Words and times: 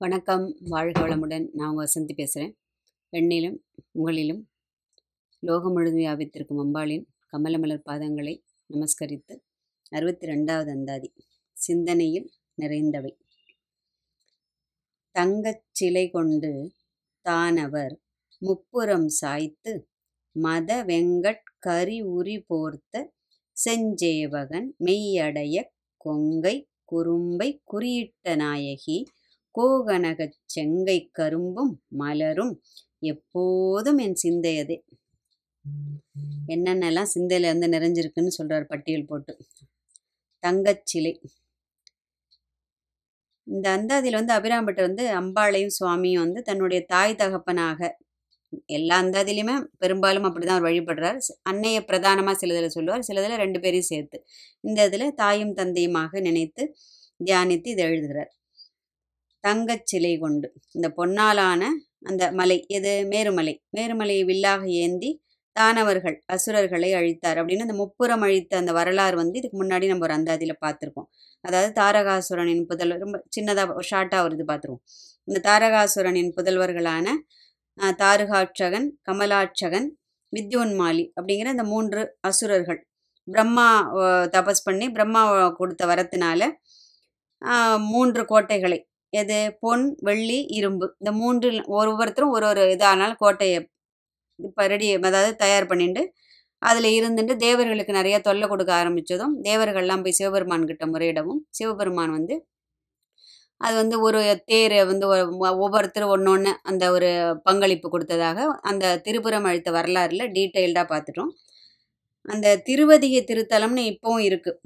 வணக்கம். 0.00 0.56
வாழ்க 0.60 1.00
வளமுடன். 1.00 1.48
நான் 1.52 1.70
உங்கள் 1.70 1.86
வசந்தி 1.86 2.12
பேசுகிறேன் 2.14 2.56
எண்ணிலும் 3.12 3.56
உங்களிலும் 3.98 4.42
லோகம் 5.40 5.72
முழுது 5.72 5.96
வியாபித்திருக்கும் 5.96 6.60
அம்பாளின் 6.64 7.04
கமலமலர் 7.32 7.82
பாதங்களை 7.86 8.42
நமஸ்கரித்து 8.68 9.34
அறுபத்தி 9.90 10.26
ரெண்டாவது 10.26 10.70
அந்தாதி 10.70 11.12
சிந்தனையில் 11.52 12.30
நிறைந்தவை. 12.62 13.16
தங்கச் 15.18 15.64
சிலை 15.70 16.10
கொண்டு 16.10 16.72
தானவர் 17.20 18.00
முப்புறம் 18.38 19.06
சாய்த்து 19.06 19.88
மத 20.32 20.84
வெங்கட் 20.84 21.42
கரி 21.58 22.02
உரி 22.02 22.44
போர்த்த 22.46 23.12
செஞ்சேவகன் 23.64 24.68
மெய்யடைய 24.84 25.64
கொங்கை 25.96 26.70
குறும்பை 26.84 27.62
குறியிட்ட 27.72 28.36
நாயகி 28.36 29.04
கோகனகச் 29.58 30.36
செங்கை 30.46 30.98
கரும்பும் 31.18 31.72
மலரும் 32.00 32.54
எப்போதும் 33.12 33.98
என் 33.98 34.18
சிந்தையதே. 34.24 34.76
என்னென்னலாம் 36.48 37.12
சிந்தையில் 37.14 37.52
வந்து 37.52 37.68
நிறைஞ்சிருக்குன்னு 37.68 38.32
சொல்றார் 38.38 38.70
பட்டியல் 38.74 39.08
போட்டு. 39.08 39.32
தங்கச்சிலை 40.42 41.12
இந்த 43.46 43.66
அந்தாதியில் 43.76 44.18
வந்து 44.20 44.34
அபிராம்பட்டர் 44.34 44.88
வந்து 44.88 45.04
அம்பாளையும் 45.20 45.74
சுவாமியும் 45.78 46.24
வந்து 46.24 46.42
தன்னுடைய 46.42 46.80
தாய் 46.86 47.14
தகப்பனாக 47.16 47.80
எல்லா 48.66 48.96
அந்தாதிலையுமே 49.02 49.54
பெரும்பாலும் 49.78 50.26
அப்படிதான் 50.26 50.56
அவர் 50.56 50.68
வழிபடுறார். 50.68 51.18
அன்னைய 51.50 51.78
பிரதானமாக 51.80 52.36
சிலதில் 52.38 52.74
சொல்லுவார். 52.76 53.06
சிலதில் 53.10 53.42
ரெண்டு 53.44 53.60
பேரையும் 53.60 53.90
சேர்த்து 53.92 54.18
இந்த 54.60 54.86
இதில் 54.86 55.14
தாயும் 55.14 55.54
தந்தையுமாக 55.54 56.20
நினைத்து 56.20 56.64
தியானித்து 57.20 57.68
இதை 57.74 57.84
எழுதுகிறார். 57.84 58.32
தங்கச் 59.44 59.86
சிலை 59.90 60.18
கொண்டு. 60.18 60.48
இந்த 60.76 60.88
பொன்னாலான 60.98 61.62
அந்த 62.10 62.24
மலை 62.32 62.58
எது? 62.76 62.92
மேருமலை. 63.12 63.54
மேருமலையை 63.76 64.24
வில்லாக 64.30 64.62
ஏந்தி 64.82 65.10
தானவர்கள் 65.56 66.16
அசுரர்களை 66.26 66.90
அழித்தார் 66.94 67.38
அப்படின்னு 67.40 67.64
அந்த 67.66 67.76
முப்புறம் 67.82 68.22
அழித்த 68.26 68.52
அந்த 68.56 68.72
வரலாறு 68.72 69.16
வந்து 69.16 69.38
இதுக்கு 69.40 69.56
முன்னாடி 69.62 69.86
நம்ம 69.86 70.04
ஒரு 70.06 70.14
அந்தாதியில் 70.18 70.62
பார்த்துருக்கோம். 70.64 71.08
அதாவது 71.44 71.70
தாரகாசுரனின் 71.80 72.62
புதல்வர் 72.70 73.04
ரொம்ப 73.04 73.18
சின்னதாக 73.36 73.86
ஷார்ட்டாக 73.90 74.22
வருது 74.26 74.44
பார்த்துருவோம். 74.50 74.82
இந்த 75.24 75.40
தாரகாசுரனின் 75.48 76.30
புதல்வர்களான 76.36 77.06
தாருகாட்சகன் 78.02 78.86
கமலாட்சகன் 79.08 79.88
வித்யோன்மாலி 80.32 81.04
அப்படிங்கிற 81.18 81.48
இந்த 81.56 81.64
மூன்று 81.64 82.00
அசுரர்கள். 82.20 82.80
பிரம்மா 83.28 83.68
தபஸ் 84.36 84.64
பண்ணி 84.64 84.86
பிரம்மா 84.90 85.22
கொடுத்த 85.50 85.82
வரத்தினால 85.86 86.42
மூன்று 87.90 88.22
கோட்டைகளை 88.24 88.78
எது? 89.12 89.38
பொன் 89.60 89.84
வெள்ளி 90.00 90.38
இரும்பு. 90.58 90.86
இந்த 91.00 91.10
மூன்று 91.20 91.48
ஒவ்வொருத்தரும் 91.78 92.34
ஒரு 92.36 92.46
ஒரு 92.52 92.62
இதானால் 92.74 93.14
கோட்டையை 93.16 93.60
இப்போ 94.38 94.64
ரெடி 94.66 94.88
அதாவது 95.08 95.32
தயார் 95.36 95.70
பண்ணிட்டு 95.70 96.02
அதில் 96.62 96.88
இருந்துட்டு 96.98 97.34
தேவர்களுக்கு 97.36 97.92
நிறைய 97.92 98.16
தொல்லை 98.20 98.46
கொடுக்க 98.48 98.72
ஆரம்பித்ததும் 98.74 99.34
தேவர்கள்லாம் 99.42 100.02
போய் 100.04 100.18
சிவபெருமான் 100.20 100.68
கிட்ட 100.70 100.84
முறையிடவும் 100.86 101.40
சிவபெருமான் 101.50 102.14
வந்து 102.18 102.36
அது 103.60 103.74
வந்து 103.76 103.96
ஒரு 104.00 104.20
தேர் 104.50 104.74
வந்து 104.90 105.06
ஒவ்வொருத்தரும் 105.60 106.12
ஒன்று 106.14 106.30
ஒன்று 106.32 106.52
அந்த 106.62 106.84
ஒரு 106.96 107.08
பங்களிப்பு 107.42 107.88
கொடுத்ததாக 107.90 108.46
அந்த 108.62 108.94
திருப்புறம் 109.06 109.46
அழித்த 109.50 109.70
வரலாறுல 109.78 110.26
டீட்டெயில்டாக 110.36 110.86
பார்த்துட்டோம். 110.92 111.32
அந்த 112.24 112.56
திருவதிகை 112.68 113.20
திருத்தலம்னு 113.30 113.84
இப்போவும் 113.92 114.24
இருக்குது 114.28 114.58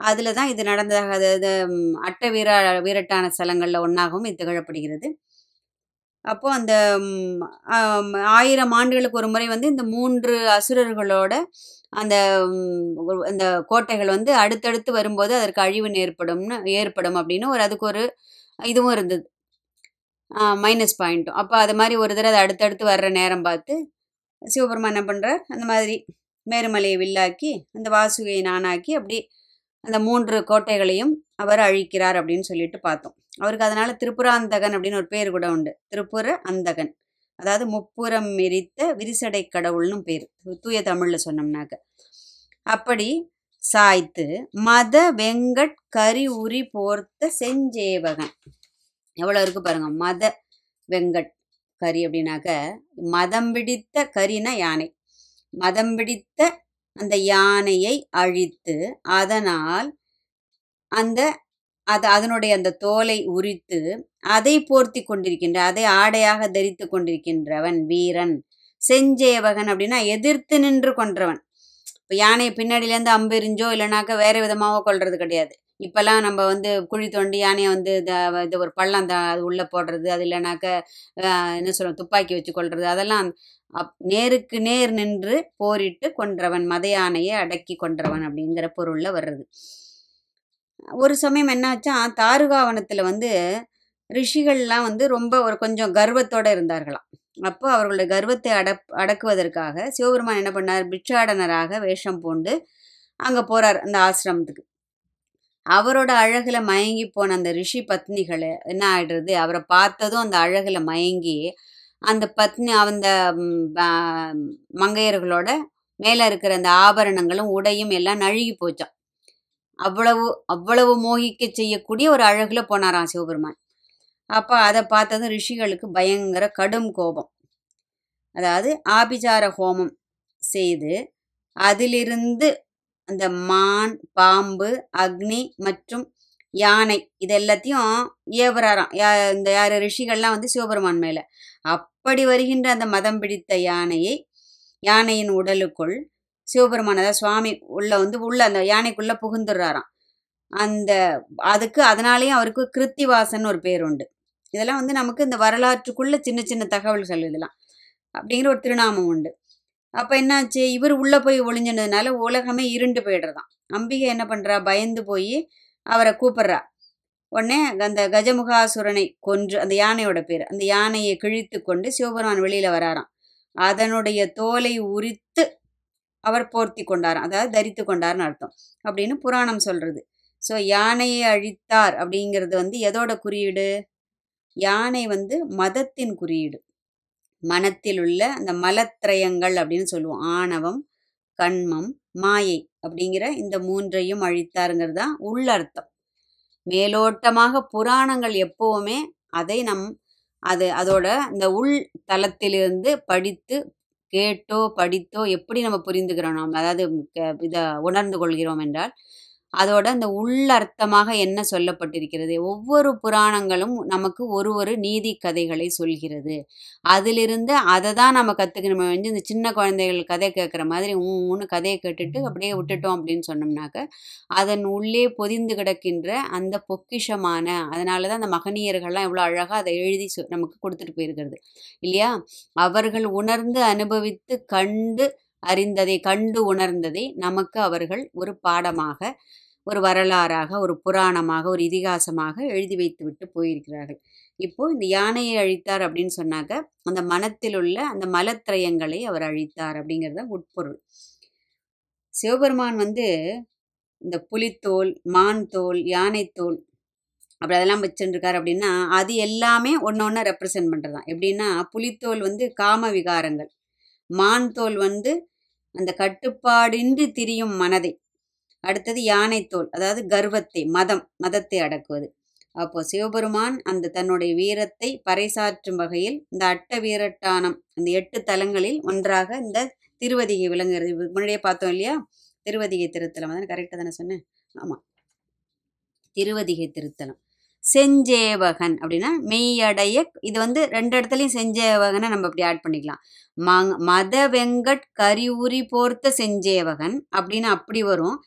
அதில் 0.00 0.36
தான் 0.38 0.50
இது 0.52 0.62
நடந்ததாக 0.64 1.16
அது 1.18 1.50
அட்ட 2.08 2.30
வீர 2.30 2.50
வீரட்டான 2.86 3.30
ஸ்தலங்களில் 3.36 3.84
ஒன்றாகவும் 3.86 4.28
இது 4.28 4.38
திகழப்படுகிறது. 4.40 5.08
அப்போது 6.24 6.54
அந்த 6.58 6.72
ஆயிரம் 8.38 8.74
ஆண்டுகளுக்கு 8.78 9.20
ஒரு 9.20 9.28
முறை 9.32 9.46
வந்து 9.48 9.70
இந்த 9.72 9.84
மூன்று 9.94 10.34
அசுரர்களோட 10.56 11.34
அந்த 11.92 12.14
அந்த 13.28 13.44
கோட்டைகள் 13.70 14.14
வந்து 14.16 14.32
அடுத்தடுத்து 14.42 14.90
வரும்போது 14.92 15.32
அதற்கு 15.38 15.62
அழிவு 15.66 15.90
ஏற்படும்னு 16.04 16.56
ஏற்படும் 16.74 17.18
அப்படின்னு 17.20 17.46
ஒரு 17.54 17.62
அதுக்கு 17.66 17.86
ஒரு 17.92 18.02
இதுவும் 18.58 18.94
இருந்தது. 18.96 19.24
மைனஸ் 20.64 21.00
பாயிண்ட்டும் 21.00 21.38
அப்போ 21.40 21.54
அது 21.56 21.74
மாதிரி 21.74 21.94
ஒரு 22.02 22.12
தடவை 22.14 22.30
அது 22.32 22.42
அடுத்தடுத்து 22.44 22.84
வர்ற 22.90 23.06
நேரம் 23.10 23.46
பார்த்து 23.48 23.74
சிவபெருமான் 24.42 24.92
என்ன 24.92 25.02
பண்ணுறார் 25.08 25.40
அந்த 25.48 25.64
மாதிரி 25.66 25.94
மேருமலையை 26.46 26.98
வில்லாக்கி 27.00 27.50
அந்த 27.76 27.88
வாசுகையை 27.90 28.42
நானாக்கி 28.48 28.92
அப்படி 28.94 29.18
அந்த 29.84 29.98
மூன்று 29.98 30.36
கோட்டைகளையும் 30.44 31.12
அவர் 31.34 31.60
அழிக்கிறார் 31.60 32.16
அப்படின்னு 32.20 32.40
சொல்லிட்டு 32.40 32.78
பார்த்தோம். 32.80 33.14
அவருக்கு 33.38 33.66
அதனால 33.66 33.90
திருப்புராந்தகன் 33.92 34.74
அப்படின்னு 34.76 34.94
ஒரு 34.94 35.08
பேர் 35.08 35.30
கூட 35.30 35.46
உண்டு. 35.50 35.72
திருப்புர 35.90 36.26
அந்தகன் 36.42 36.90
அதாவது 37.38 37.64
முப்புறம் 37.66 38.28
மெரித்த 38.38 38.80
விரிசடை 38.98 39.42
கடவுள்னு 39.54 39.98
பேர். 40.02 40.24
தூய 40.60 40.78
தமிழ்ல 40.82 41.18
சொன்னோம்னாக்க. 41.24 41.74
அப்படி 42.66 43.08
சாய்த்து 43.62 44.26
மத 44.66 44.96
வெங்கட் 45.12 45.76
கரி 45.88 46.24
உரி 46.40 46.60
போர்த்த 46.72 47.30
செஞ்சேவகன். 47.40 48.32
எவ்வளோ 49.16 49.42
இருக்கு 49.42 49.62
பாருங்க. 49.62 49.88
மத 50.04 50.22
வெங்கட் 50.88 51.30
கரி 51.82 52.00
அப்படின்னாக்க 52.06 52.50
மதம் 53.14 53.50
பிடித்த 53.52 54.10
கரின 54.16 54.48
யானை. 54.56 54.88
மதம் 55.54 55.94
பிடித்த 55.96 56.40
அந்த 57.00 57.14
யானையை 57.34 57.94
அழித்து 58.22 58.76
அதனால் 59.18 59.88
அந்த 60.92 61.20
அது 61.86 62.06
அதனுடைய 62.16 62.52
அந்த 62.58 62.70
தோலை 62.84 63.16
உரித்து 63.36 63.78
அதை 64.36 64.54
போர்த்தி 64.70 65.00
கொண்டிருக்கின்ற 65.02 65.58
அதை 65.70 65.84
ஆடையாக 66.00 66.48
தரித்து 66.56 66.84
கொண்டிருக்கின்றவன் 66.86 67.78
வீரன். 67.90 68.34
செஞ்சேவகன் 68.82 69.70
அப்படின்னா 69.72 69.98
எதிர்த்து 70.14 70.56
நின்று 70.60 70.92
கொன்றவன். 71.00 71.40
இப்போ 72.02 72.14
யானையை 72.24 72.52
பின்னாடியிலேருந்து 72.54 73.12
அம்பு 73.18 73.36
இல்லைனாக்கா 73.74 74.14
வேறு 74.24 74.40
விதமாக 74.46 74.82
கொள்வது 74.88 75.16
கிடையாது. 75.18 75.54
இப்போல்லாம் 75.80 76.20
நம்ம 76.20 76.44
வந்து 76.46 76.86
குழி 76.86 77.08
தோண்டி 77.08 77.38
யானையை 77.38 77.74
வந்து 77.74 77.96
இந்த- 77.96 78.42
இது 78.42 78.58
ஒரு 78.58 78.72
பள்ளம் 78.74 79.06
தான் 79.06 79.26
அது 79.30 79.44
உள்ளே 79.44 79.66
போடுறது 79.72 80.08
அது 80.08 80.24
இல்லைனாக்க 80.24 80.66
என்ன 81.58 81.70
சொல்லுவோம் 81.70 81.94
துப்பாக்கி 81.94 82.34
வச்சு 82.34 82.52
கொள்வது 82.52 82.86
அதெல்லாம் 82.86 83.28
அப் 83.74 83.94
நேருக்கு 84.06 84.60
நேர் 84.60 84.92
நின்று 84.92 85.34
போரிட்டு 85.56 86.12
கொன்றவன் 86.18 86.66
மத 86.66 86.88
யானையை 86.88 87.34
அடக்கி 87.36 87.76
கொன்றவன் 87.76 88.24
அப்படிங்கிற 88.28 88.66
பொருளில் 88.74 89.12
வர்றது. 89.12 89.42
ஒரு 90.96 91.16
சமயம் 91.16 91.48
என்னாச்சா 91.48 91.94
தாருகாவனத்தில் 92.14 93.02
வந்து 93.02 93.30
ரிஷிகள்லாம் 94.10 94.82
வந்து 94.82 95.08
ரொம்ப 95.08 95.42
ஒரு 95.42 95.58
கொஞ்சம் 95.58 95.94
கர்வத்தோட 95.94 96.46
இருந்தார்களாம். 96.54 97.06
அப்போ 97.42 97.66
அவர்களுடைய 97.72 98.08
கர்வத்தை 98.14 98.52
அடப் 98.52 98.84
அடக்குவதற்காக 98.96 99.88
சிவபெருமான் 99.88 100.36
என்ன 100.36 100.50
பண்ணார் 100.50 100.90
பிட்சாடனராக 100.92 101.80
வேஷம் 101.80 102.20
பூண்டு 102.20 102.54
அங்கே 103.20 103.42
போறார் 103.50 103.78
அந்த 103.78 103.98
ஆசிரமத்துக்கு. 104.00 104.62
அவரோட 105.70 106.10
அழகுல 106.22 106.58
மயங்கி 106.70 107.04
போன 107.08 107.34
அந்த 107.38 107.50
ரிஷி 107.52 107.80
பத்னிகளை 107.90 108.50
என்ன 108.72 108.82
ஆயிடுறது? 108.94 109.32
அவரை 109.42 109.60
பார்த்ததும் 109.74 110.24
அந்த 110.24 110.36
அழகுல 110.44 110.78
மயங்கி 110.90 111.36
அந்த 112.02 112.24
பத்னி 112.38 112.72
அந்த 112.82 113.08
மங்கையர்களோட 114.82 115.48
மேலே 116.00 116.24
இருக்கிற 116.26 116.52
அந்த 116.54 116.70
ஆபரணங்களும் 116.86 117.50
உடையும் 117.56 117.92
எல்லாம் 117.98 118.22
நழுகி 118.24 118.54
போச்சாம். 118.62 118.92
அவ்வளவு 119.78 120.24
அவ்வளவு 120.46 120.92
மோகிக்க 121.06 121.44
செய்யக்கூடிய 121.52 122.06
ஒரு 122.10 122.24
அழகுல 122.24 122.60
போனாராம் 122.70 123.10
சிவபெருமான். 123.12 123.58
அப்போ 124.30 124.54
அதை 124.68 124.82
பார்த்ததும் 124.86 125.32
ரிஷிகளுக்கு 125.36 125.86
பயங்கர 125.98 126.44
கடும் 126.58 126.90
கோபம். 126.92 127.30
அதாவது 128.36 128.70
ஆபிசார 128.90 129.44
ஹோமம் 129.58 129.92
செய்து 130.42 130.92
அதிலிருந்து 131.56 132.48
அந்த 133.10 133.24
மான் 133.50 133.94
பாம்பு 134.18 134.70
அக்னி 135.04 135.42
மற்றும் 135.66 136.04
யானை 136.54 136.96
இது 137.24 137.34
எல்லாத்தையும் 137.40 137.92
ஏவராராம் 138.40 138.92
யா 139.00 139.08
இந்த 139.36 139.50
யார் 139.52 139.74
ரிஷிகள்லாம் 139.86 140.34
வந்து 140.36 140.52
சிவபெருமான் 140.54 141.00
மேலே. 141.04 141.22
அப்படி 141.74 142.22
வருகின்ற 142.32 142.68
அந்த 142.76 142.86
மதம் 142.96 143.20
பிடித்த 143.22 143.52
யானையை 143.70 144.14
யானையின் 144.82 145.32
உடலுக்குள் 145.38 145.96
சிவபெருமான் 146.48 147.00
அதாவது 147.02 147.20
சுவாமி 147.22 147.50
உள்ள 147.78 147.92
வந்து 148.02 148.18
உள்ள 148.28 148.40
அந்த 148.50 148.60
யானைக்குள்ள 148.72 149.14
புகுந்துடுறாராம். 149.22 149.88
அந்த 150.52 150.92
அதுக்கு 151.52 151.80
அதனாலேயும் 151.84 152.38
அவருக்கு 152.38 152.64
கிருத்திவாசன் 152.76 153.48
ஒரு 153.50 153.60
பேர் 153.60 153.84
உண்டு. 153.88 154.06
இதெல்லாம் 154.54 154.80
வந்து 154.82 154.94
நமக்கு 155.00 155.26
இந்த 155.28 155.38
வரலாற்றுக்குள்ள 155.46 156.16
சின்ன 156.28 156.40
சின்ன 156.44 156.64
தகவல்கள் 156.76 157.24
இதெல்லாம். 157.28 157.54
அப்படிங்கிற 158.14 158.48
ஒரு 158.54 158.60
திருநாமம் 158.60 159.08
உண்டு. 159.12 159.30
அப்போ 159.94 160.14
என்னாச்சு? 160.22 160.62
இவர் 160.76 160.92
உள்ளே 160.92 161.18
போய் 161.20 161.38
ஒளிஞ்சினதுனால 161.42 162.08
உலகமே 162.26 162.64
இருண்டு 162.70 163.00
போயிடுறதான் 163.00 163.48
அம்பிகை 163.68 164.06
என்ன 164.08 164.24
பண்ணுறா 164.24 164.56
பயந்து 164.64 165.04
போய் 165.04 165.34
அவரை 165.86 166.12
கூப்பிட்றா. 166.12 166.58
உடனே 167.32 167.58
அந்த 167.86 168.02
கஜமுகாசுரனை 168.08 169.04
கொன்று 169.20 169.56
அந்த 169.60 169.74
யானையோட 169.74 170.20
பேர் 170.24 170.44
அந்த 170.46 170.62
யானையை 170.64 171.16
கிழித்து 171.16 171.58
கொண்டு 171.62 171.88
சிவபெருமான் 171.92 172.40
வெளியில் 172.40 172.70
வராராம். 172.70 173.10
அதனுடைய 173.56 174.20
தோலை 174.32 174.78
உரித்து 174.94 175.44
அவர் 176.24 176.46
போர்த்தி 176.48 176.82
கொண்டாராம். 176.84 177.26
அதாவது 177.28 177.50
தரித்து 177.50 177.82
கொண்டார்னு 177.84 178.26
அர்த்தம். 178.28 178.54
அப்படின்னு 178.84 179.14
புராணம் 179.16 179.58
சொல்கிறது 179.58 180.00
ஸோ 180.42 180.54
யானையை 180.66 181.22
அழித்தார் 181.32 181.94
அப்படிங்கிறது 182.02 182.54
வந்து 182.54 182.78
எதோட 182.80 183.12
குறியீடு? 183.18 183.66
யானை 184.56 185.02
வந்து 185.06 185.36
மதத்தின் 185.56 186.14
குறியீடு. 186.14 186.58
மனத்தில் 187.42 188.00
உள்ள 188.04 188.20
அந்த 188.38 188.52
மலத்திரயங்கள் 188.64 189.54
அப்படின்னு 189.62 189.88
சொல்லுவோம். 189.94 190.22
ஆணவம் 190.38 190.80
கண்மம் 191.38 191.90
மாயை 192.22 192.58
அப்படிங்கிற 192.84 193.24
இந்த 193.42 193.56
மூன்றையும் 193.68 194.22
அழித்தாருங்கிறது 194.28 194.98
தான் 195.02 195.14
உள்ளர்த்தம். 195.30 195.88
மேலோட்டமாக 196.66 197.62
புராணங்கள் 197.74 198.34
எப்பவுமே 198.46 198.98
அதை 199.40 199.58
நம் 199.62 199.86
அது 200.42 200.66
அதோட 200.80 201.06
இந்த 201.32 201.46
உள் 201.52 201.74
தளத்திலிருந்து 202.06 202.90
படித்து 203.10 203.56
கேட்டோ 204.12 204.58
படித்தோ 204.78 205.22
எப்படி 205.36 205.60
நம்ம 205.60 205.78
புரிந்துக்கிறோம் 205.88 206.38
நாம்? 206.38 206.54
அதாவது 206.60 206.82
இதை 207.48 207.62
உணர்ந்து 207.88 208.16
கொள்கிறோம் 208.18 208.62
என்றால் 208.66 208.92
அதோட 209.54 209.86
அந்த 209.86 210.06
உள்ளர்த்தமாக 210.20 211.08
என்ன 211.16 211.40
சொல்லப்பட்டிருக்கிறது? 211.50 212.34
ஒவ்வொரு 212.50 212.90
புராணங்களும் 213.02 213.74
நமக்கு 213.86 214.22
ஒரு 214.28 214.50
ஒரு 214.54 214.72
நீதி 214.78 215.12
கதைகளை 215.16 215.68
சொல்கிறது. 215.78 216.36
அதிலிருந்து 216.84 217.54
அதை 217.74 217.92
தான் 217.92 218.12
நம்ம 218.12 218.32
கற்றுக்கணுமே 218.32 218.86
வந்து 218.92 219.08
இந்த 219.08 219.22
சின்ன 219.24 219.52
குழந்தைகள் 219.52 220.00
கதை 220.04 220.28
கேட்குற 220.30 220.64
மாதிரி 220.64 220.94
ஊன்னு 221.06 221.46
கதையை 221.46 221.78
கேட்டுட்டு 221.82 222.20
அப்படியே 222.28 222.52
விட்டுட்டோம் 222.54 222.96
அப்படின்னு 222.98 223.26
சொன்னோம்னாக்க 223.30 223.86
அதன் 224.34 224.64
உள்ளே 224.74 225.04
பொதிந்து 225.18 225.54
கிடக்கின்ற 225.54 226.08
அந்த 226.38 226.54
பொக்கிஷமான 226.68 227.46
அதனால 227.72 228.08
தான் 228.08 228.20
அந்த 228.22 228.30
மகனியர்கள்லாம் 228.36 229.08
எவ்வளோ 229.08 229.22
அழகாக 229.22 229.56
அதை 229.56 229.74
எழுதி 229.78 230.08
நமக்கு 230.28 230.56
கொடுத்துட்டு 230.62 230.94
போயிருக்கிறது. 230.96 231.36
இல்லையா? 231.80 232.10
அவர்கள் 232.58 233.06
உணர்ந்து 233.20 233.60
அனுபவித்து 233.64 234.34
கண்டு 234.46 235.06
அறிந்ததை 235.42 236.00
கண்டு 236.00 236.54
உணர்ந்ததை 236.54 237.04
நமக்கு 237.16 237.60
அவர்கள் 237.60 238.10
ஒரு 238.12 238.32
பாடமாக 238.38 239.12
ஒரு 239.66 239.80
வரலாறாக 239.80 240.50
ஒரு 240.60 240.74
புராணமாக 240.84 241.44
ஒரு 241.48 241.62
இதிகாசமாக 241.62 242.36
எழுதி 242.46 242.76
வைத்து 242.76 243.02
விட்டு 243.04 243.24
போயிருக்கிறார்கள். 243.34 244.00
இப்போ 244.36 244.62
இந்த 244.72 244.86
யானையை 244.86 245.34
அழித்தார் 245.36 245.82
அப்படின்னு 245.82 246.14
சொன்னாக்க 246.16 246.52
அந்த 246.82 247.02
மனத்தில் 247.02 247.54
உள்ள 247.54 247.76
அந்த 247.86 248.06
மலத்திரயங்களை 248.06 249.00
அவர் 249.02 249.22
அழித்தார் 249.22 249.78
அப்படிங்கிறத 249.80 250.24
உட்பொருள். 250.28 250.78
சிவபெருமான் 252.14 252.76
வந்து 252.76 253.06
இந்த 254.02 254.16
புலித்தோல் 254.28 254.90
மான் 255.04 255.44
தோல் 255.46 255.80
யானைத்தோல் 255.86 256.58
அப்படி 257.42 257.56
அதெல்லாம் 257.58 257.84
வச்சுருக்காரு 257.84 258.36
அப்படின்னா 258.38 258.70
அது 258.88 259.12
எல்லாமே 259.14 259.72
ஒன்று 259.80 260.02
ஒன்று 260.04 260.22
ரெப்ரசன்ட் 260.22 260.70
பண்ணுறதான் 260.72 261.06
எப்படின்னா 261.06 261.48
புலித்தோல் 261.70 262.20
வந்து 262.20 262.52
காம 262.52 262.90
விகாரங்கள் 262.90 263.50
மான் 264.10 264.48
தோல் 264.52 264.76
வந்து 264.76 265.12
அந்த 265.74 265.90
கட்டுப்பாடின்றி 266.02 267.06
திரியும் 267.18 267.54
மனதை. 267.56 267.92
அடுத்தது 268.64 269.00
யானைத்தோல் 269.04 269.68
அதாவது 269.70 270.00
கர்வத்தை 270.06 270.62
மதம் 270.76 271.04
மதத்தை 271.16 271.58
அடக்குவது. 271.66 272.08
அப்போ 272.56 272.78
சிவபெருமான் 272.82 273.56
அந்த 273.70 273.90
தன்னுடைய 273.96 274.32
வீரத்தை 274.34 274.88
பறைசாற்றும் 275.08 275.80
வகையில் 275.82 276.18
இந்த 276.32 276.44
அட்ட 276.46 276.80
வீரட்டானம் 276.86 277.56
அந்த 277.78 277.88
எட்டு 278.00 278.18
தலங்களில் 278.22 278.80
ஒன்றாக 278.90 279.38
இந்த 279.46 279.60
திருவதிகை 280.02 280.48
விளங்குறது 280.54 280.92
முன்னாடியே 281.14 281.40
பார்த்தோம் 281.48 281.72
இல்லையா? 281.74 281.94
திருவதிகை 282.46 282.88
திருத்தலம். 282.90 283.32
அதான் 283.32 283.52
கரெக்டாக 283.52 283.78
தானே 283.82 283.94
சொன்னேன்? 284.00 284.22
ஆமாம் 284.54 284.82
திருவதிகை 286.16 286.66
திருத்தலம். 286.76 287.20
செஞ்சேவகன் 287.64 288.74
அப்படின்னா 288.82 289.10
மெய்யடைய 289.30 289.96
இது 290.20 290.36
வந்து 290.38 290.60
ரெண்டு 290.76 290.94
இடத்துலையும் 290.98 291.36
செஞ்சேவகனை 291.38 292.06
நம்ம 292.12 292.28
அப்படி 292.28 292.44
ஆட் 292.48 292.62
பண்ணிக்கலாம். 292.64 293.02
மங் 293.38 293.72
மத 293.88 294.14
வெங்கட் 294.28 294.86
கரிவுரி 295.00 295.60
போர்த்த 295.68 296.12
செஞ்சேவகன் 296.18 296.96
அப்படின்னு 297.16 297.48
அப்படி 297.56 297.82
வரும். 297.82 298.18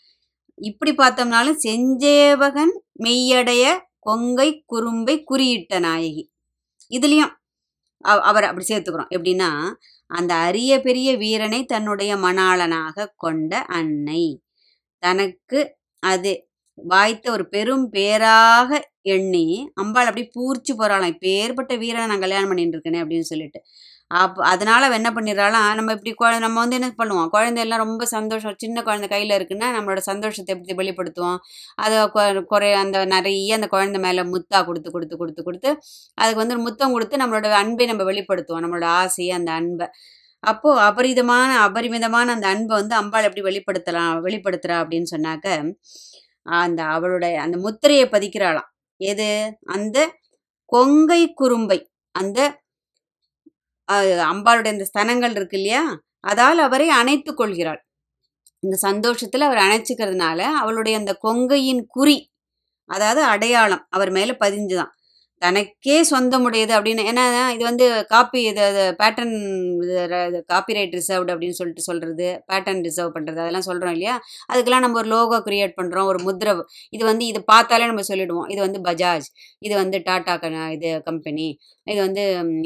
இப்படி 0.62 0.92
பார்த்தோம்னாலும் 0.94 1.60
செஞ்சேவகன் 1.68 2.74
மெய்யடைய 3.04 3.64
கொங்கை 4.00 4.50
குறும்பை 4.66 5.16
குறியிட்ட 5.32 5.80
நாயகி. 5.80 6.24
இதுலேயும் 6.92 7.34
அவர் 8.30 8.48
அப்படி 8.50 8.66
சேர்த்துக்கிறோம். 8.70 9.14
எப்படின்னா 9.16 9.50
அந்த 10.12 10.34
அரிய 10.48 10.72
பெரிய 10.82 11.10
வீரனை 11.18 11.60
தன்னுடைய 11.66 12.12
மணாளனாக 12.18 13.08
கொண்ட 13.16 13.62
அன்னை. 13.80 14.24
தனக்கு 15.04 15.60
அது 16.04 16.32
வாய்த்த 16.78 17.26
ஒரு 17.32 17.46
பெரும் 17.50 17.86
பேராக 17.90 18.80
எண்ணி 19.04 19.72
அம்பாள் 19.76 20.06
அப்படி 20.06 20.30
பூர்ச்சி 20.34 20.74
போகிறாளாம் 20.74 21.06
இப்போ 21.06 21.28
ஏற்பட்ட 21.28 21.76
வீரனை 21.76 22.08
நான் 22.08 22.20
கல்யாணம் 22.20 22.48
பண்ணிட்டு 22.48 22.78
இருக்கேனே 22.78 22.94
அப்படின்னு 22.94 23.20
சொல்லிட்டு. 23.20 23.62
அப்போ 24.08 24.46
அதனால் 24.46 24.92
என்ன 24.92 25.10
பண்ணிடுறாளாம் 25.10 25.76
நம்ம 25.76 25.92
இப்படி 25.92 26.14
குழ 26.14 26.40
நம்ம 26.40 26.60
வந்து 26.60 26.76
என்ன 26.76 26.94
பண்ணுவோம்? 26.98 27.28
குழந்தையெல்லாம் 27.28 27.84
ரொம்ப 27.84 28.06
சந்தோஷம். 28.06 28.56
சின்ன 28.58 28.84
குழந்தை 28.84 29.10
கையில் 29.10 29.38
இருக்குன்னா 29.38 29.66
நம்மளோட 29.80 29.98
சந்தோஷத்தை 29.98 30.56
எப்படி 30.56 30.90
வெளிப்படுத்துவோம்? 30.90 31.38
அதை 31.76 31.98
கொ- 31.98 32.44
குறை 32.44 32.74
அந்த 32.74 33.06
நிறைய 33.06 33.56
அந்த 33.56 33.68
குழந்தை 33.68 34.02
மேலே 34.02 34.22
முத்தா 34.22 34.66
கொடுத்து 34.66 34.92
கொடுத்து 34.92 35.18
கொடுத்து 35.18 35.44
கொடுத்து 35.44 35.80
அதுக்கு 36.14 36.40
வந்து 36.40 36.58
முத்தம் 36.58 36.92
கொடுத்து 36.92 37.18
நம்மளோட 37.18 37.52
அன்பை 37.52 37.86
நம்ம 37.86 38.04
வெளிப்படுத்துவோம். 38.04 38.64
நம்மளோட 38.66 38.84
ஆசையை 38.84 39.36
அந்த 39.36 39.52
அன்பை. 39.52 39.88
அப்போது 40.40 40.82
அபரிதமான 40.82 41.56
அபரிமிதமான 41.56 42.32
அந்த 42.32 42.48
அன்பை 42.48 42.78
வந்து 42.80 42.96
அம்பாள் 42.96 43.24
எப்படி 43.24 43.42
வெளிப்படுத்தலாம் 43.42 44.22
வெளிப்படுத்துகிறா 44.24 44.84
அப்படின்னு 44.84 45.04
சொன்னாக்க 45.16 45.74
அந்த 46.44 46.84
அவளுடைய 46.84 47.42
அந்த 47.42 47.58
முத்திரையை 47.58 48.08
பதிக்கிறாளாம். 48.10 48.72
எது? 49.12 49.32
அந்த 49.70 49.98
கொங்கை 50.72 51.22
குறும்பை. 51.34 51.80
அந்த 52.16 52.40
அம்பாளுடைய 54.32 54.72
அந்த 54.76 54.86
ஸ்தனங்கள் 54.92 55.36
இருக்கு 55.38 55.58
இல்லையா? 55.58 55.84
அதால் 56.24 56.60
அவரை 56.60 56.88
அணைத்து 56.92 57.32
கொள்கிறாள். 57.34 57.82
இந்த 58.64 58.76
சந்தோஷத்தில் 58.78 59.42
அவர் 59.42 59.62
அணைச்சிக்கிறதுனால 59.66 60.40
அவளுடைய 60.62 60.96
அந்த 60.98 61.14
கொங்கையின் 61.24 61.84
குறி 61.88 62.18
அதாவது 62.90 63.22
அடையாளம் 63.24 63.84
அவர் 63.90 64.12
மேலே 64.12 64.34
பதிஞ்சுதான். 64.40 64.92
தனக்கே 65.46 65.98
சொந்தமுடையது 66.12 66.74
அப்படின்னு. 66.78 67.04
ஏன்னா 67.12 67.26
இது 67.56 67.64
வந்து 67.70 67.86
காப்பி 68.14 68.42
இது 68.52 68.66
பேட்டர்ன் 69.02 69.36
காப்பிரைட் 70.52 70.96
ரிசர்வ்டு 71.00 71.34
அப்படின்னு 71.34 71.58
சொல்லிட்டு 71.60 71.88
சொல்கிறது 71.90 72.28
பேட்டர்ன் 72.52 72.84
ரிசர்வ் 72.88 73.16
பண்ணுறது 73.16 73.42
அதெல்லாம் 73.44 73.68
சொல்கிறோம் 73.70 73.96
இல்லையா? 73.98 74.16
அதுக்கெல்லாம் 74.52 74.86
நம்ம 74.86 75.00
ஒரு 75.02 75.10
லோகோ 75.16 75.40
க்ரியேட் 75.48 75.76
பண்ணுறோம் 75.82 76.10
ஒரு 76.12 76.22
முத்ரை 76.28 76.54
இது 76.90 77.04
வந்து 77.12 77.26
இது 77.26 77.42
பார்த்தாலே 77.44 77.90
நம்ம 77.92 78.06
சொல்லிடுவோம். 78.12 78.48
இது 78.54 78.62
வந்து 78.68 78.82
பஜாஜ் 78.90 79.28
இது 79.60 79.74
வந்து 79.76 80.00
டாடா 80.10 80.36
க 80.44 80.48
இது 80.78 80.90
கம்பெனி 81.10 81.48
இது 81.88 82.00
வந்து 82.08 82.24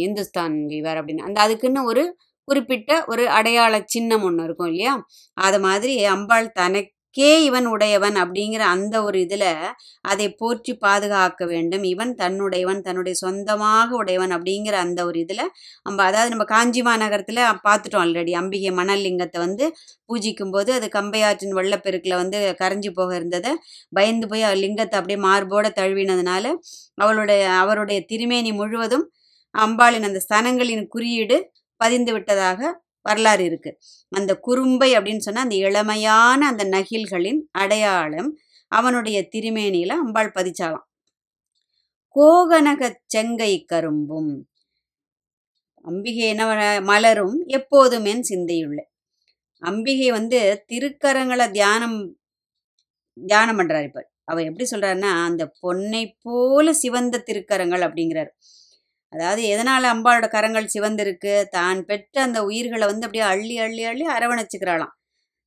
இந்துஸ்தான் 0.07 0.55
லீவர் 0.71 0.99
அப்படின்னு. 1.01 1.27
அந்த 1.29 1.37
அதுக்குன்னு 1.45 1.83
ஒரு 1.91 2.03
குறிப்பிட்ட 2.47 2.91
ஒரு 3.05 3.23
அடையாள 3.37 3.75
சின்னம் 3.93 4.25
ஒன்று 4.27 4.43
இருக்கும் 4.47 4.69
இல்லையா? 4.71 4.93
அது 5.37 5.57
மாதிரி 5.65 5.93
அம்பாள் 6.15 6.47
தனக்கு 6.59 6.93
இவன் 7.41 7.65
உடையவன் 7.65 8.15
அப்படிங்கிற 8.15 8.63
அந்த 8.67 8.95
ஒரு 9.03 9.17
இதில் 9.19 9.45
அதை 10.01 10.27
போற்றி 10.33 10.73
பாதுகாக்க 10.77 11.45
வேண்டும். 11.45 11.83
இவன் 11.83 12.11
தன்னுடையவன் 12.15 12.81
தன்னுடைய 12.81 13.15
சொந்தமாக 13.15 13.89
உடையவன் 13.95 14.33
அப்படிங்கிற 14.35 14.75
அந்த 14.77 14.99
ஒரு 15.05 15.19
இதில் 15.19 15.43
நம்ம 15.85 16.03
அதாவது 16.03 16.29
நம்ம 16.29 16.45
காஞ்சி 16.45 16.81
மாநகரத்தில் 16.81 17.41
பார்த்துட்டோம் 17.65 18.03
ஆல்ரெடி 18.03 18.33
அம்பிகை 18.33 18.71
மணல் 18.71 19.03
லிங்கத்தை 19.03 19.41
வந்து 19.41 19.67
பூஜிக்கும் 20.09 20.51
போது 20.51 20.71
அது 20.73 20.89
கம்பையாற்றின் 20.89 21.57
வெள்ளப்பெருக்கில் 21.57 22.15
வந்து 22.15 22.39
கரைஞ்சி 22.61 22.91
போக 22.91 23.11
இருந்ததை 23.15 23.53
பயந்து 23.95 24.27
போய் 24.27 24.45
லிங்கத்தை 24.55 24.97
அப்படியே 24.99 25.19
மார்போட 25.19 25.67
தழுவினதுனால 25.79 26.45
அவளுடைய 26.97 27.43
அவருடைய 27.57 27.99
திருமேனி 28.09 28.51
முழுவதும் 28.51 29.05
அம்பாளின் 29.55 30.07
அந்த 30.07 30.19
ஸ்தனங்களின் 30.25 30.85
குறியீடு 30.87 31.37
பதிந்து 31.81 32.11
விட்டதாக 32.13 32.61
வரலாறு 33.09 33.43
இருக்கு. 33.49 33.71
அந்த 34.11 34.31
குறும்பை 34.47 34.89
அப்படின்னு 34.97 35.25
சொன்னா 35.27 35.41
அந்த 35.41 35.55
இளமையான 35.67 36.39
அந்த 36.51 36.63
நகில்களின் 36.75 37.41
அடையாளம் 37.53 38.31
அவனுடைய 38.71 39.17
திருமேனியில 39.31 39.93
அம்பாள் 40.03 40.35
பதிச்சாளாம். 40.35 40.87
கோகனக 42.15 42.81
செங்கை 43.05 43.53
கரும்பும் 43.63 44.31
அம்பிகை 45.89 46.23
என்ன 46.27 46.45
மலரும் 46.81 47.35
எப்போதுமே 47.47 48.13
சிந்தையுள்ள. 48.29 48.79
அம்பிகை 49.61 50.07
வந்து 50.11 50.39
திருக்கரங்களை 50.69 51.45
தியானம் 51.51 51.97
தியானம் 53.27 53.57
பண்றாரு 53.59 53.83
இப்போ. 53.83 54.01
அவர் 54.25 54.47
எப்படி 54.49 54.65
சொல்றாருன்னா 54.71 55.11
அந்த 55.27 55.43
பொன்னை 55.61 56.03
போல 56.23 56.73
சிவந்த 56.73 57.23
திருக்கரங்கள் 57.27 57.83
அப்படிங்கிறார். 57.87 58.31
அதாவது 59.13 59.41
எதனால் 59.47 59.85
அம்பாளோட 59.93 60.27
கரங்கள் 60.27 60.73
சிவந்திருக்கு? 60.75 61.33
தான் 61.49 61.79
பெற்ற 61.85 62.15
அந்த 62.21 62.39
உயிர்களை 62.43 62.85
வந்து 62.91 63.05
அப்படியே 63.07 63.25
அள்ளி 63.33 63.57
அள்ளி 63.65 63.83
அள்ளி 63.91 64.05
அரவணைச்சிக்கிறாளாம். 64.17 64.93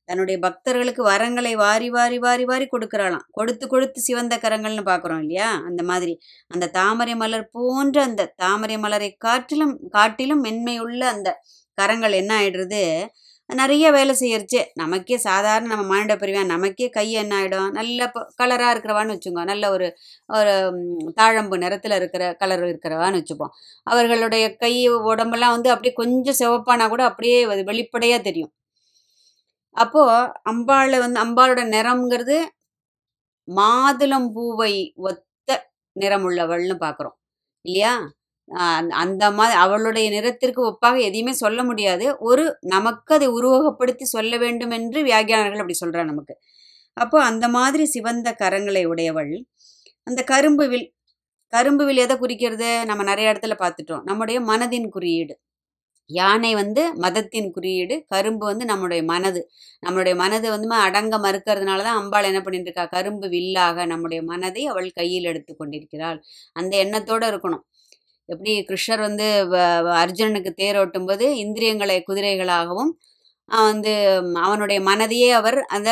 தன்னுடைய 0.08 0.36
பக்தர்களுக்கு 0.40 1.02
வரங்களை 1.10 1.52
வாரி 1.56 1.88
வாரி 1.96 2.18
வாரி 2.26 2.44
வாரி 2.44 2.66
கொடுக்கறாளாம். 2.66 3.26
கொடுத்து 3.32 3.64
கொடுத்து 3.68 4.00
சிவந்த 4.00 4.34
கரங்கள்னு 4.36 4.84
பார்க்குறோம் 4.88 5.20
இல்லையா? 5.24 5.48
அந்த 5.68 5.82
மாதிரி. 5.82 6.14
அந்த 6.48 6.70
தாமரை 6.78 7.14
மலர் 7.14 7.46
போன்ற 7.52 7.96
அந்த 8.02 8.28
தாமரை 8.36 8.78
மலரை 8.78 9.10
காட்டிலும் 9.26 9.74
காட்டிலும் 9.90 10.44
மென்மையுள்ள 10.46 11.02
அந்த 11.14 11.30
கரங்கள் 11.78 12.12
என்ன 12.12 12.32
ஆயிடுறது? 12.40 12.82
நிறைய 13.58 13.86
வேலை 13.90 14.14
செய்யறச்சு. 14.20 14.60
நமக்கே 14.74 15.16
சாதாரண 15.26 15.68
நம்ம 15.72 15.84
மானிட 15.90 16.14
பிரிவா 16.16 16.42
நமக்கே 16.46 16.86
கை 16.88 17.06
என்ன 17.12 17.32
ஆகிடும் 17.40 17.70
நல்ல 17.78 18.00
கலராக 18.40 18.72
இருக்கிறவான்னு 18.74 19.14
வச்சுக்கோ. 19.16 19.44
நல்ல 19.52 19.70
ஒரு 19.70 19.88
ஒரு 20.28 20.54
தாழம்பு 21.20 21.58
நிறத்தில் 21.64 21.96
இருக்கிற 21.96 22.24
கலர் 22.34 22.64
இருக்கிறவான்னு 22.64 23.20
வச்சுப்போம். 23.20 23.54
அவர்களுடைய 23.86 24.46
கை 24.56 24.74
உடம்பெல்லாம் 25.12 25.56
வந்து 25.56 25.72
அப்படியே 25.74 25.94
கொஞ்சம் 26.02 26.40
சிவப்பானா 26.42 26.88
கூட 26.88 27.04
அப்படியே 27.10 27.38
வெளிப்படையாக 27.72 28.22
தெரியும். 28.28 28.52
அப்போது 29.76 30.14
அம்பாளை 30.52 30.98
வந்து 30.98 31.18
அம்பாளோட 31.24 31.62
நிறம்ங்கிறது 31.74 32.36
மாதுளம்பூவை 33.48 34.72
ஒத்த 35.08 35.50
நிறமுள்ளவள்னு 35.96 36.76
பார்க்குறோம் 36.84 37.16
இல்லையா? 37.64 37.94
அந்த 38.90 39.30
மாதிரி 39.30 39.58
அவளுடைய 39.58 40.10
நிறத்திற்கு 40.10 40.62
ஒப்பாக 40.70 41.00
எதையுமே 41.00 41.32
சொல்ல 41.32 41.62
முடியாது. 41.64 42.18
ஒரு 42.18 42.58
நமக்கு 42.60 43.14
அதை 43.14 43.28
உருவகப்படுத்தி 43.28 44.02
சொல்ல 44.02 44.36
வேண்டும் 44.38 44.70
என்று 44.70 45.02
வியாகியானர்கள் 45.04 45.62
அப்படி 45.64 45.78
சொல்றா 45.84 46.04
நமக்கு. 46.04 46.34
அப்போ 46.96 47.24
அந்த 47.24 47.48
மாதிரி 47.48 47.84
சிவந்த 47.86 48.36
கரங்களை 48.42 48.84
உடையவள் 48.86 49.34
அந்த 50.06 50.22
கரும்பு 50.24 50.68
வில் 50.68 50.88
கரும்பு 51.52 51.84
வில் 51.86 51.96
எதை 51.96 52.16
குறிக்கிறது? 52.18 52.86
நம்ம 52.86 53.02
நிறைய 53.02 53.32
இடத்துல 53.32 53.54
பார்த்துட்டோம். 53.62 54.02
நம்முடைய 54.04 54.40
மனதின் 54.40 54.88
குறியீடு. 54.88 55.34
யானை 56.10 56.54
வந்து 56.54 56.94
மதத்தின் 56.96 57.50
குறியீடு 57.52 58.04
கரும்பு 58.06 58.46
வந்து 58.46 58.64
நம்முடைய 58.64 59.02
மனது. 59.04 59.40
நம்மளுடைய 59.86 60.16
மனது 60.16 60.50
வந்து 60.50 60.68
அடங்க 60.68 61.18
மறுக்கிறதுனால 61.18 61.82
தான் 61.82 61.98
அம்பாள் 62.02 62.24
என்ன 62.24 62.40
பண்ணிட்டு 62.42 62.68
இருக்கா? 62.70 62.86
கரும்பு 62.86 63.28
வில்லாக 63.28 63.86
நம்முடைய 63.86 64.22
மனதை 64.22 64.66
அவள் 64.66 64.90
கையில் 64.90 65.24
எடுத்து 65.24 65.56
கொண்டிருக்கிறாள். 65.56 66.20
அந்த 66.52 66.76
எண்ணத்தோடு 66.76 67.26
இருக்கணும். 67.32 67.64
எப்படி 68.30 68.52
கிருஷ்ணர் 68.60 69.00
வந்து 69.00 69.26
வ- 69.50 69.90
அர்ஜுனனுக்கு 70.02 70.50
தேரோட்டும் 70.62 71.06
போது 71.06 71.36
இந்திரியங்களை 71.36 71.96
குதிரைகளாகவும் 72.08 72.92
வந்து 73.46 73.92
அவனுடைய 74.34 74.78
மனதையே 74.80 75.30
அவர் 75.30 75.58
அந்த 75.66 75.90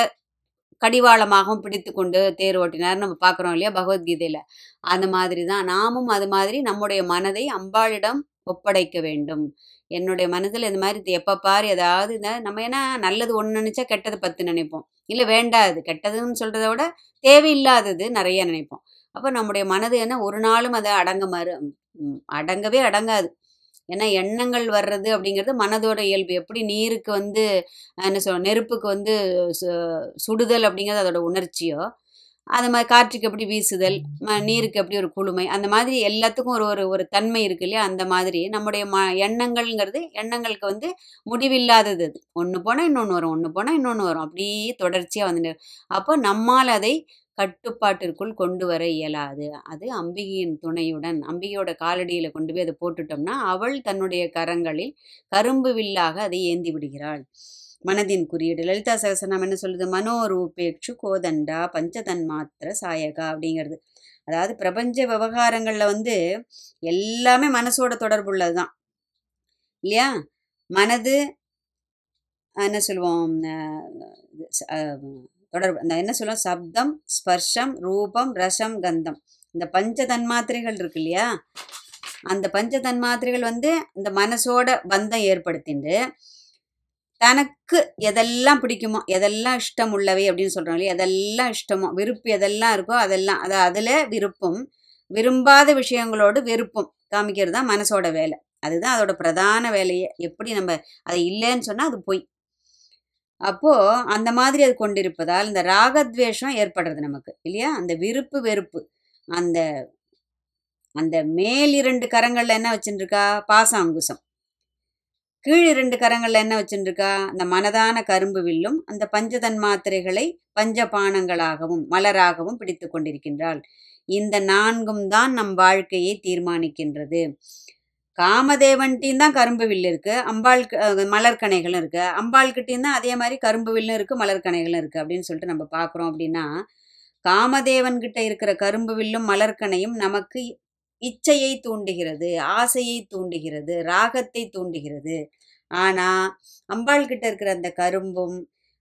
கடிவாளமாகவும் 0.83 1.61
பிடித்து 1.61 1.93
கொண்டு 1.93 2.21
தேர் 2.37 2.59
ஓட்டினார். 2.59 3.01
நம்ம 3.03 3.15
பார்க்குறோம் 3.21 3.55
இல்லையா 3.57 3.71
பகவத்கீதையில். 3.71 4.41
அந்த 4.81 5.07
மாதிரி 5.07 5.45
தான் 5.45 5.65
நாமும் 5.65 6.07
அது 6.07 6.29
மாதிரி 6.29 6.61
நம்முடைய 6.61 7.03
மனதை 7.03 7.45
அம்பாளிடம் 7.59 8.21
ஒப்படைக்க 8.43 9.01
வேண்டும். 9.01 9.45
என்னுடைய 9.91 10.27
மனதில் 10.31 10.63
இந்த 10.63 10.79
மாதிரி 10.79 11.13
எப்போ 11.13 11.35
பாரு 11.39 11.67
ஏதாவது 11.69 12.15
இந்த 12.15 12.31
நம்ம 12.41 12.61
ஏன்னா 12.61 12.83
நல்லது 12.99 13.33
ஒன்று 13.37 13.61
நினச்சா 13.61 13.85
கெட்டது 13.85 14.19
பத்து 14.19 14.45
நினைப்போம். 14.45 14.87
இல்லை 15.07 15.25
வேண்டாது 15.35 15.79
கெட்டதுன்னு 15.87 16.41
சொல்கிறத 16.41 16.69
விட 16.69 16.85
தேவையில்லாதது 17.25 18.11
நிறைய 18.11 18.47
நினைப்போம். 18.47 18.83
அப்போ 19.15 19.31
நம்முடைய 19.31 19.65
மனது 19.67 19.97
என்ன 19.99 20.21
ஒரு 20.21 20.39
நாளும் 20.41 20.73
அதை 20.73 20.91
அடங்க 20.93 21.27
மறு 21.27 21.55
அடங்கவே 22.33 22.81
அடங்காது. 22.89 23.29
ஏன்னா 23.89 24.07
எண்ணங்கள் 24.13 24.67
வர்றது 24.69 25.09
அப்படிங்கிறது 25.17 25.53
மனதோட 25.59 25.99
இயல்பு. 26.01 26.33
எப்படி 26.35 26.63
நீருக்கு 26.63 27.13
வந்து 27.13 27.45
என்ன 28.05 28.21
சொல்ல 28.21 28.41
நெருப்புக்கு 28.41 28.89
வந்து 28.89 29.15
சு- 29.61 30.09
சுடுதல் 30.17 30.63
அப்படிங்கிறது 30.63 31.03
அதோட 31.05 31.21
உணர்ச்சியோ 31.31 31.81
அது 32.51 32.69
மாதிரி 32.71 32.89
காற்றுக்கு 32.89 33.27
எப்படி 33.27 33.45
வீசுதல் 33.47 33.97
நீருக்கு 34.41 34.81
எப்படி 34.81 34.97
ஒரு 34.97 35.11
குளுமை 35.17 35.45
அந்த 35.47 35.69
மாதிரி 35.69 35.97
எல்லாத்துக்கும் 36.09 36.55
ஒரு 36.55 36.65
ஒரு 36.65 36.89
ஒரு 36.89 37.05
தன்மை 37.07 37.43
இருக்கு 37.45 37.65
இல்லையா? 37.67 37.85
அந்த 37.87 38.05
மாதிரி 38.05 38.49
நம்முடைய 38.49 38.85
ம 38.87 38.97
எண்ணங்கள்ங்கிறது 39.27 40.01
எண்ணங்களுக்கு 40.11 40.67
வந்து 40.67 40.89
முடிவில்லாதது 41.31 42.05
அது. 42.09 42.21
ஒன்று 42.33 42.63
போனால் 42.63 42.87
இன்னொன்று 42.87 43.13
வரும் 43.13 43.31
ஒன்று 43.31 43.53
போனால் 43.53 43.75
இன்னொன்று 43.75 44.05
வரும். 44.05 44.23
அப்படியே 44.23 44.75
தொடர்ச்சியாக 44.75 45.33
வந்து 45.33 45.53
அப்போ 45.89 46.17
நம்மால் 46.17 46.69
அதை 46.69 46.95
கட்டுப்பாட்டிற்குள் 47.39 48.33
கொண்டு 48.41 48.65
வர 48.71 48.83
இயலாது. 48.97 49.47
அது 49.73 49.87
அம்பிகையின் 50.01 50.55
துணையுடன் 50.65 51.21
அம்பிகையோட 51.31 51.71
காலடியில் 51.85 52.35
கொண்டு 52.37 52.53
போய் 52.55 52.65
அதை 52.67 52.75
போட்டுட்டோம்னா 52.83 53.35
அவள் 53.53 53.77
தன்னுடைய 53.89 54.25
கரங்களில் 54.37 54.95
கரும்பு 55.33 55.73
வில்லாக 55.79 56.17
அதை 56.29 56.41
ஏந்தி 56.53 56.73
விடுகிறாள். 56.77 57.23
மனதின் 57.89 58.25
குறியீடு 58.33 58.63
லலிதா 58.69 58.95
சகசனம் 59.03 59.45
என்ன 59.47 59.57
சொல்லுது? 59.63 59.87
மனோரூபேட்சு 59.97 60.93
கோதண்டா 61.03 61.61
பஞ்சதன்மாத்திர 61.77 62.69
சாயகா 62.83 63.25
அப்படிங்கிறது. 63.33 63.77
அதாவது 64.29 64.53
பிரபஞ்ச 64.63 65.07
விவகாரங்களில் 65.13 65.91
வந்து 65.93 66.17
எல்லாமே 66.93 67.49
மனசோட 67.59 67.93
தொடர்புள்ளது 68.05 68.55
தான் 68.61 68.73
இல்லையா? 69.85 70.09
மனது 70.71 71.17
என்ன 72.57 72.79
சொல்லுவோம்? 72.89 73.35
தொடர்பு. 75.59 75.79
அந்த 75.85 75.95
என்ன 76.03 76.13
சொல்லுவோம் 76.19 76.45
சப்தம் 76.47 76.93
ஸ்பர்ஷம் 77.17 77.73
ரூபம் 77.87 78.33
ரசம் 78.43 78.77
கந்தம். 78.87 79.19
இந்த 79.55 79.67
பஞ்ச 79.77 80.07
தன்மாத்திரைகள் 80.07 80.79
இருக்கு 80.81 81.01
இல்லையா? 81.03 81.27
அந்த 82.33 82.47
பஞ்ச 82.57 82.75
தன்மாத்திரைகள் 82.87 83.45
வந்து 83.51 83.71
இந்த 83.99 84.09
மனசோட 84.21 84.69
பந்தம் 84.93 85.25
ஏற்படுத்திண்டு 85.33 85.95
தனக்கு 87.21 87.79
எதெல்லாம் 88.09 88.61
பிடிக்குமோ 88.63 88.99
எதெல்லாம் 89.17 89.61
இஷ்டம் 89.63 89.93
உள்ளவை 89.97 90.25
அப்படின்னு 90.31 90.55
சொல்றோம் 90.57 90.77
இல்லையா? 90.77 90.95
எதெல்லாம் 90.97 91.53
இஷ்டமோ 91.57 91.89
விருப்பு 91.99 92.29
எதெல்லாம் 92.37 92.75
இருக்கோ 92.77 92.97
அதெல்லாம் 93.05 93.41
அது 93.45 93.57
அதில் 93.69 93.95
விருப்பம் 94.15 94.61
விரும்பாத 95.11 95.75
விஷயங்களோடு 95.81 96.39
விருப்பம் 96.51 96.91
காமிக்கிறது 97.15 97.57
தான் 97.57 97.71
மனசோட 97.73 98.07
வேலை. 98.13 98.37
அதுதான் 98.67 98.95
அதோட 98.97 99.13
பிரதான 99.23 99.65
வேலையை. 99.71 100.09
எப்படி 100.29 100.51
நம்ம 100.59 100.73
அதை 101.09 101.19
இல்லைன்னு 101.31 101.67
சொன்னால் 101.69 101.91
அது 101.91 101.99
பொய். 102.11 102.23
அப்போ 103.41 103.73
அந்த 104.15 104.31
மாதிரி 104.33 104.63
அது 104.63 104.75
கொண்டிருப்பதால் 104.75 105.47
இந்த 105.47 105.63
ராகத்வேஷம் 105.65 106.57
ஏற்படுறது 106.63 107.01
நமக்கு 107.01 107.33
இல்லையா? 107.43 107.71
அந்த 107.77 107.93
விருப்பு 107.95 108.39
வெறுப்பு. 108.41 108.81
அந்த 109.29 109.59
அந்த 110.95 111.17
மேல் 111.39 111.73
இரண்டு 111.75 112.07
கரங்கள்ல 112.07 112.57
என்ன 112.59 112.69
வச்சுருக்கா 112.75 113.25
பாசாங்குசம். 113.51 114.21
கீழ் 115.45 115.67
இரண்டு 115.69 115.97
கரங்கள்ல 115.97 116.41
என்ன 116.45 116.55
வச்சுருக்கா 116.61 117.11
அந்த 117.31 117.45
மனதான 117.47 118.03
கரும்பு 118.03 118.41
வில்லும் 118.43 118.79
அந்த 118.87 119.05
பஞ்சதன் 119.13 119.59
மாத்திரைகளை 119.65 120.25
பஞ்சபானங்களாகவும் 120.61 121.85
மலராகவும் 121.91 122.59
பிடித்து 122.61 122.87
கொண்டிருக்கின்றாள். 122.89 123.61
இந்த 124.09 124.37
நான்கும் 124.53 125.05
தான் 125.09 125.33
நம் 125.33 125.55
வாழ்க்கையை 125.55 126.15
தீர்மானிக்கின்றது. 126.27 127.23
காமதேவன்கிட்டையும் 128.19 129.23
தான் 129.23 129.37
கரும்பு 129.39 129.65
வில்லு 129.71 129.89
இருக்குது 129.93 130.23
அம்பாள் 130.31 130.63
மலர்கனைகளும் 131.15 131.81
இருக்குது 131.83 132.13
அம்பாள்கிட்டையும் 132.21 132.87
தான் 132.87 132.99
அதே 133.01 133.13
மாதிரி 133.21 133.37
கரும்பு 133.47 133.71
வில்லும் 133.77 133.97
இருக்குது 133.99 134.21
மலர்கனைகளும் 134.23 134.81
இருக்குது 134.83 135.03
அப்படின்னு 135.03 135.27
சொல்லிட்டு 135.29 135.53
நம்ம 135.53 135.67
பார்க்குறோம் 135.77 136.11
அப்படின்னா 136.13 136.45
காமதேவன்கிட்ட 137.25 138.19
இருக்கிற 138.29 138.51
கரும்பு 138.65 138.93
வில்லும் 138.99 139.29
மலர்கனையும் 139.33 139.97
நமக்கு 140.05 140.41
இச்சையை 141.03 141.53
தூண்டுகிறது 141.67 142.29
ஆசையை 142.59 142.99
தூண்டுகிறது 143.13 143.75
ராகத்தை 143.91 144.43
தூண்டுகிறது. 144.57 145.19
ஆனால் 145.71 146.27
அம்பாள் 146.71 147.11
கிட்ட 147.11 147.25
இருக்கிற 147.31 147.51
அந்த 147.57 147.71
கரும்பும் 147.81 148.37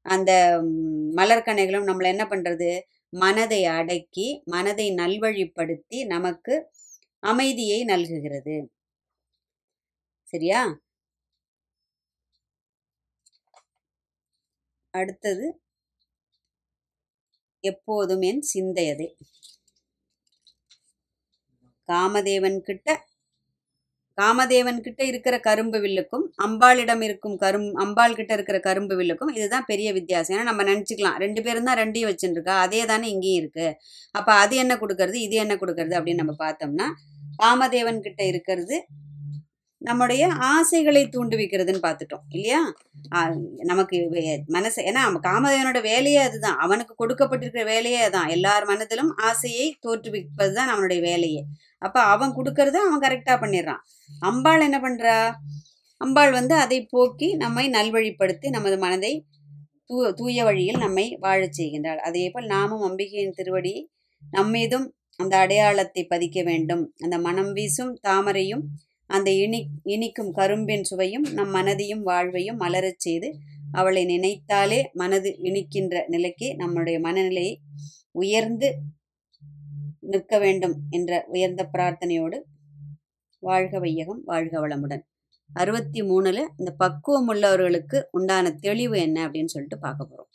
அந்த 0.06 0.32
மலர்கனைகளும் 1.20 1.88
நம்மளை 1.89 2.10
என்ன 2.15 2.25
பண்ணுறது 2.32 2.70
மனதை 3.13 3.62
அடக்கி 3.77 4.27
மனதை 4.53 4.88
நல்வழிப்படுத்தி 5.01 6.00
நமக்கு 6.13 6.56
அமைதியை 7.24 7.79
நல்குகிறது. 7.91 8.58
சரியா? 10.34 10.62
அடுத்தது 14.93 15.46
எப்போதும் 17.63 18.24
என் 18.29 18.43
சிந்தையதே. 18.53 19.07
காமதேவன் 21.89 22.57
கிட்ட 22.69 22.88
காமதேவன் 24.17 24.79
கிட்ட 24.86 25.01
இருக்கிற 25.12 25.36
கரும்பு 25.48 25.79
வில்லுக்கும் 25.84 26.24
அம்பாளிடம் 26.46 27.03
இருக்கும் 27.07 27.36
கரும் 27.43 27.67
அம்பாள் 27.84 28.17
கிட்ட 28.19 28.31
இருக்கிற 28.38 28.57
கரும்பு 28.67 28.96
வில்லுக்கும் 29.00 29.34
இதுதான் 29.38 29.67
பெரிய 29.72 29.89
வித்தியாசம். 29.98 30.36
ஏன்னா 30.36 30.48
நம்ம 30.50 30.63
நினச்சிக்கலாம். 30.72 31.17
ரெண்டு 31.25 31.41
பேரும் 31.46 31.67
தான் 31.69 31.79
ரெண்டையும் 31.81 32.10
வச்சுருக்கா 32.12 32.55
அதே 32.65 32.81
தானே 32.91 33.07
இங்கேயும் 33.15 33.41
இருக்கு. 33.41 33.67
அப்போ 34.19 34.31
அது 34.43 34.55
என்ன 34.63 34.75
கொடுக்கறது? 34.84 35.17
இது 35.27 35.36
என்ன 35.43 35.55
கொடுக்கறது? 35.63 35.93
அப்படின்னு 36.00 36.24
நம்ம 36.24 36.36
பார்த்தோம்னா 36.46 36.88
காமதேவன் 37.43 38.05
கிட்ட 38.07 38.24
இருக்கிறது 38.34 38.77
நம்முடைய 39.81 40.24
ஆசைகளை 40.51 41.01
தூண்டுவிக்கிறதுன்னு 41.05 41.81
பார்த்துட்டோம் 41.86 42.24
இல்லையா? 42.36 42.62
நமக்கு 43.63 43.98
மனசு 44.55 44.79
ஏன்னா 44.89 45.01
காமதேவனோட 45.27 45.79
வேலையே 45.81 46.22
அதுதான். 46.27 46.57
அவனுக்கு 46.65 46.93
கொடுக்கப்பட்டிருக்கிற 46.96 47.63
வேலையே 47.65 48.00
அதான். 48.07 48.31
எல்லார் 48.36 48.65
மனதிலும் 48.65 49.12
ஆசையை 49.29 49.67
தோற்றுவிப்பது 49.86 50.53
தான் 50.53 50.72
அவனுடைய 50.74 51.01
வேலையே. 51.01 51.41
அப்போ 51.81 52.00
அவன் 52.13 52.36
கொடுக்கறத 52.38 52.79
அவன் 52.86 53.03
கரெக்டாக 53.05 53.38
பண்ணிடுறான். 53.43 53.81
அம்பாள் 54.29 54.65
என்ன 54.67 54.79
பண்றா? 54.79 55.17
அம்பாள் 56.01 56.31
வந்து 56.31 56.55
அதை 56.63 56.79
போக்கி 56.86 57.27
நம்மை 57.36 57.65
நல்வழிப்படுத்தி 57.69 58.48
நமது 58.50 58.77
மனதை 58.77 59.13
தூ 59.89 59.98
தூய 60.12 60.43
வழியில் 60.43 60.81
நம்மை 60.86 61.05
வாழச் 61.19 61.57
செய்கின்றாள். 61.60 62.01
அதே 62.07 62.25
போல் 62.29 62.48
நாமும் 62.48 62.84
அம்பிகையின் 62.88 63.38
திருவடி 63.38 63.75
நம்மீதும் 64.22 64.86
அந்த 65.19 65.34
அடையாளத்தை 65.38 66.01
பதிக்க 66.10 66.39
வேண்டும். 66.43 66.84
அந்த 67.05 67.15
மனம் 67.27 67.51
வீசும் 67.53 67.93
தாமரையும் 68.07 68.65
அந்த 69.08 69.32
இனி 69.32 69.68
இனிக்கும் 69.84 70.34
கரும்பின் 70.34 70.82
சுவையும் 70.82 71.26
நம் 71.34 71.54
மனதையும் 71.54 72.02
வாழ்வையும் 72.02 72.58
மலரச் 72.58 73.00
செய்து 73.00 73.30
அவளை 73.72 74.06
நினைத்தாலே 74.06 74.80
மனது 74.94 75.36
இனிக்கின்ற 75.42 76.04
நிலைக்கு 76.08 76.56
நம்முடைய 76.56 77.00
மனநிலையை 77.00 77.62
உயர்ந்து 78.12 78.70
நிற்க 80.00 80.40
வேண்டும் 80.40 80.76
என்ற 80.90 81.26
உயர்ந்த 81.28 81.70
பிரார்த்தனையோடு 81.74 82.38
வாழ்க 83.44 83.80
வையகம் 83.80 84.22
வாழ்க 84.26 84.68
வளமுடன். 84.68 85.04
அறுபத்தி 85.54 86.02
மூணுல 86.02 86.40
இந்த 86.58 86.72
பக்குவம் 86.78 87.30
உள்ளவர்களுக்கு 87.30 88.04
உண்டான 88.12 88.52
தெளிவு 88.52 89.00
என்ன 89.00 89.28
அப்படின்னு 89.28 89.46
சொல்லிட்டு 89.46 89.80
பார்க்க 89.80 90.08
போறோம். 90.12 90.32